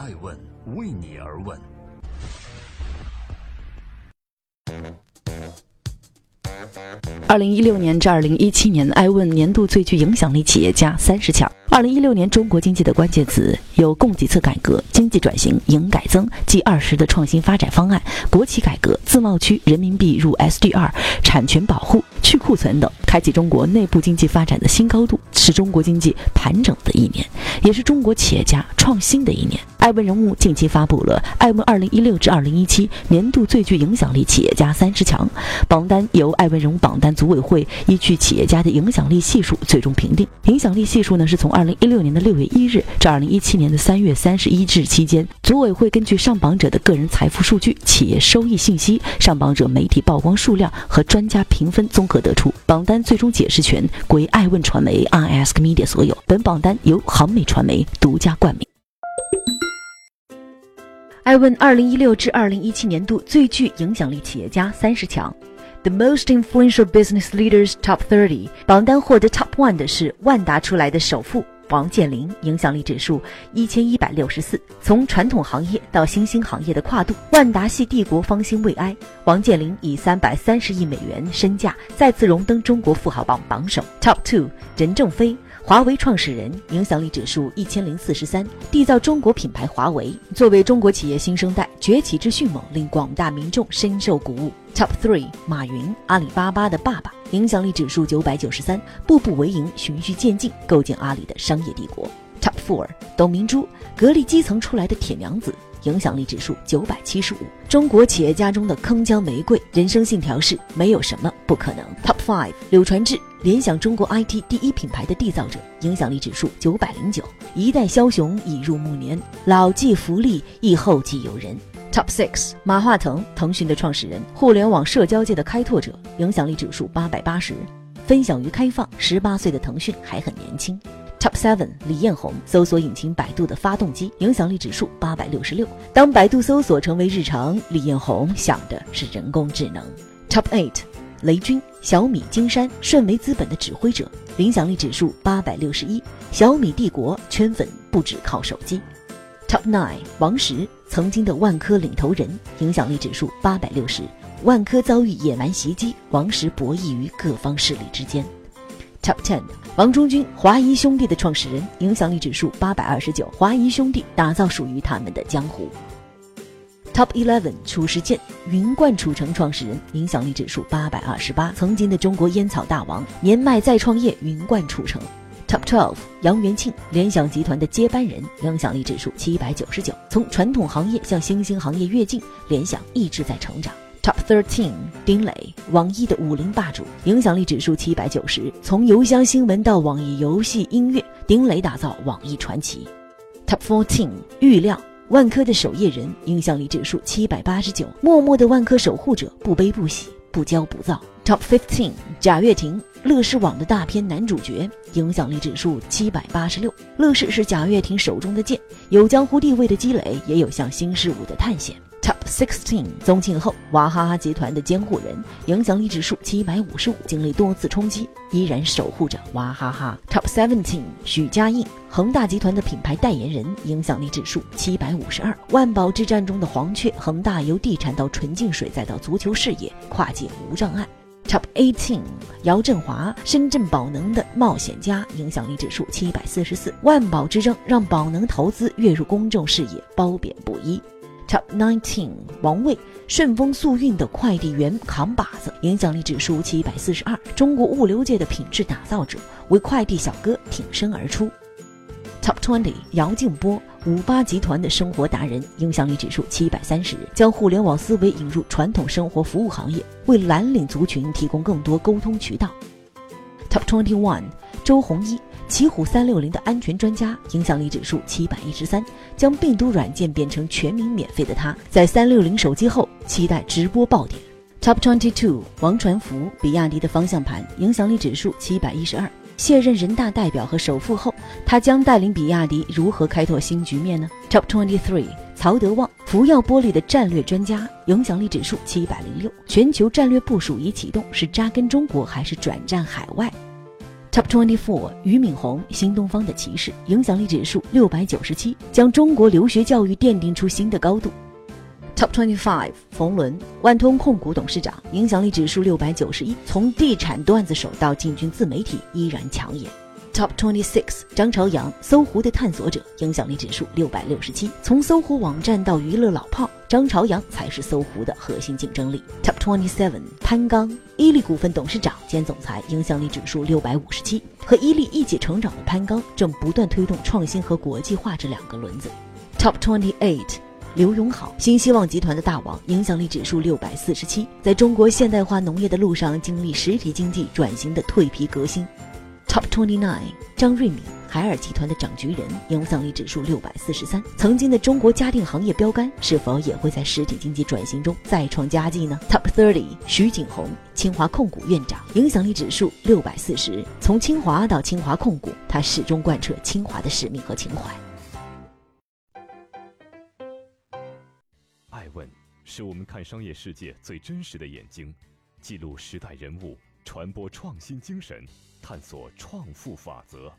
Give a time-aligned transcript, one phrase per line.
[0.00, 0.34] 爱问
[0.76, 1.60] 为你而问。
[7.30, 11.48] 二零一六年至二零一七年，艾问年度最具影响力企业家三十强。
[11.70, 20.90] 二零一六年中国经济的关键词有供给侧改革、经济转型、营改增、G 二十的创新发展方案、国企改革、自贸区、人民币入 SDR、
[21.22, 27.24] 产权保护、去库存等，开启中国内部经济发展的新高度，是中国经济盘整的一年，
[27.62, 29.60] 也是中国企业家创新的一年。
[29.78, 35.26] 艾问人物近期发布了艾问二零一六至二零一七年度最具影响力企业家三十强
[35.68, 40.26] 榜单，由艾问人物榜单组委会依据企业家的影响力系数最终评定。
[40.44, 52.50] 影响力系数呢，是从二零一六年的六月一日至二零一七年的三月三十一日期间，组委会根据上榜者的个人财富数据、企业收益信息、上榜者媒体曝光数量和专家评分综合得出。
[52.64, 56.16] 榜单最终解释权归爱问传媒 （iAsk Media） 所有。
[56.26, 58.66] 本榜单由航美传媒独家冠名。
[61.24, 65.32] 艾问二零一六至二零一七年度最具影响力企业家三十强
[65.82, 73.22] ，The Most Influential Business Leaders Top 30榜单获得 Top One 的是万达出来的首富王健林，影响力指数
[73.54, 74.60] 一千一百六十四。
[74.82, 78.96] 从传统行业到新兴行业的跨度，万达系帝国方兴未艾。
[79.24, 83.84] 王健林以三百三十亿美元身价再次荣登中国富豪榜榜首。
[84.00, 85.36] Top Two 任正非。
[85.70, 90.12] 华为创始人，影响力指数一千零四十三，缔造中国品牌华为。
[90.34, 94.52] 作为中国企业新生代，崛起之迅猛令广大民众深受鼓舞。
[94.74, 102.10] Top three，马云，阿里巴巴的爸爸，影响力指数九百九十三，步步为营，循序渐进，构建阿里的商业帝国。
[102.70, 105.52] 富尔董明珠，格力基层出来的铁娘子。
[105.84, 111.84] 影响力指数九百七十五，中国企业家中的铿锵玫瑰，人生信条是没有什么不可能。
[112.04, 117.24] Top five，柳传志，联想中国 IT 第一品牌的缔造者，影响力指数九百零九，
[117.56, 121.56] 一代枭雄已入暮年，老骥伏枥，亦后继有人。
[121.90, 127.54] Top six，马化腾，腾讯的创始人，互联网社交界的开拓者，影响力指数八百八十，
[128.06, 130.78] 分享与开放，十八岁的腾讯还很年轻。
[131.20, 135.68] Top seven，李彦宏，搜索引擎百度的发动机，影响力指数八百六十六。
[135.92, 139.84] 当百度搜索成为日常，李彦宏想的是人工智能。
[140.30, 140.80] Top eight，
[141.20, 146.02] 雷军，小米金山，顺为资本的指挥者，影响力指数八百六十一。
[146.32, 148.80] 小米帝国圈粉不止靠手机。
[149.46, 152.30] Top nine，王石，曾经的万科领头人，
[152.60, 154.02] 影响力指数八百六十。
[154.44, 158.24] 万科遭遇野蛮袭击，王石博弈于各方势力之间。
[159.02, 159.40] Top ten，
[159.76, 163.26] 王中军，华谊兄弟的创始人，影响力指数八百二十九。
[163.34, 165.68] 华谊兄弟打造属于他们的江湖。
[166.92, 171.50] Top eleven，褚时健，云冠储城创始人，影响力指数八百二十八。
[171.56, 175.00] 曾经的中国烟草大王，年迈再创业，云冠储城。
[175.48, 179.94] Top twelve，杨元庆，联想集团的接班人，影响力指数七百九十九。
[180.10, 183.72] 从传统行业向新兴行业跃进，联想一直在成长。
[184.02, 184.72] Top thirteen，
[185.04, 188.50] 丁磊，网易的武林霸主，影响力指数七百九十。
[188.62, 192.88] 从邮箱新闻到网易游戏音乐，丁磊打造网易传奇。
[193.46, 197.86] Top fourteen，郁亮，万科的守夜人，影响力指数七百八十九。
[198.00, 200.98] 默默的万科守护者，不悲不喜，不骄不躁。
[201.22, 206.72] Top fifteen，贾跃亭，乐视网的大片男主角，影响力指数七百八十六。
[206.96, 211.76] 乐视是贾跃亭手中的剑，有江湖地位的积累，也有向新事物的探险。
[212.10, 215.16] Top sixteen，宗庆后，娃哈哈集团的监护人，
[215.46, 219.96] 影响力指数七百五十五，经历多次冲击，依然守护着娃哈哈。
[220.10, 225.32] Top seventeen，许家印，恒大集团的品牌代言人，影响力指数七百五十二。
[225.50, 230.84] 万宝之战中的黄雀，恒大由地产到纯净水再到足球事业，跨界无障碍。
[231.28, 232.00] Top eighteen，
[232.42, 236.74] 姚振华，深圳宝能的冒险家，影响力指数七百四十四。
[236.82, 240.82] 万宝之争让宝能投资跃入公众视野，褒贬不一。
[241.30, 242.10] Top nineteen，
[242.42, 242.76] 王卫，
[243.06, 247.16] 顺丰速运的快递员扛把子，影响力指数七百四十二。
[247.36, 249.16] 中国物流界的品质打造者，
[249.48, 251.30] 为快递小哥挺身而出。
[252.20, 262.50] Top twenty，姚劲波，五八集团的生活达人，影响力指数七百三十，将互联网思维引入传统生活服务行业，为蓝领族群提供更多沟通渠道。
[263.48, 264.24] Top twenty one，
[264.64, 265.20] 周鸿祎。
[265.50, 268.82] 奇虎三六零的安全专家，影响力指数七百一十三，
[269.16, 274.18] 将病毒软件变成全民免费的他，在三六零手机后期待直播爆点。
[274.62, 281.12] Top twenty two，王传福，比亚迪的方向盘，影响力指数七百一十二，卸任人大代表和首富后，
[281.44, 293.32] 他将带领比亚迪如何开拓新局面呢？Top twenty three，曹德旺，福耀玻璃的战略专家，影响力指数七百零六，全球战略部署已启动，是扎根中国还是转战海外？
[294.12, 301.10] Top Twenty Four，俞敏洪，新东方的骑士，影响力指数六百九十七，将中国留学教育奠定出新的高度。
[301.94, 309.70] Top Twenty Five，冯仑，万通控股董事长，影响力指数六百九十一，从地产段子手到进军自媒体，依然抢眼。
[310.12, 316.50] Top Twenty Six，张朝阳，搜狐的探索者，影响力指数六百六十七，从搜狐网站到娱乐老炮。
[316.70, 319.02] 张朝阳才是搜狐的核心竞争力。
[319.24, 324.22] Top twenty seven，潘刚，伊利股份董事长兼总裁，影响力指数六百五十七。
[324.38, 328.88] 和伊利一起成长的潘刚，正不断推动创新和国际化这两个轮子。
[329.36, 330.36] Top twenty eight，
[330.76, 338.64] 刘永好，新希望集团的大王，影响力指数六百四十七，在中国现代化农业的路上，经历实体经济转型的蜕皮革新。
[339.26, 340.78] Top twenty nine，张瑞敏。
[341.10, 344.00] 海尔集团的掌局人，影响力指数六百四十三。
[344.16, 353.66] 曾经的中国家电行业标杆，是否也会在实体经济转型中再创佳绩呢？Top thirty，徐景宏，清华控股院长，影响力指数六百四十。
[353.80, 357.74] 从清华到清华控股，他始终贯彻清华的使命和情怀。
[361.70, 362.08] 爱问
[362.44, 364.94] 是我们看商业世界最真实的眼睛，
[365.40, 368.24] 记录时代人物，传播创新精神，
[368.62, 370.32] 探索创富法则。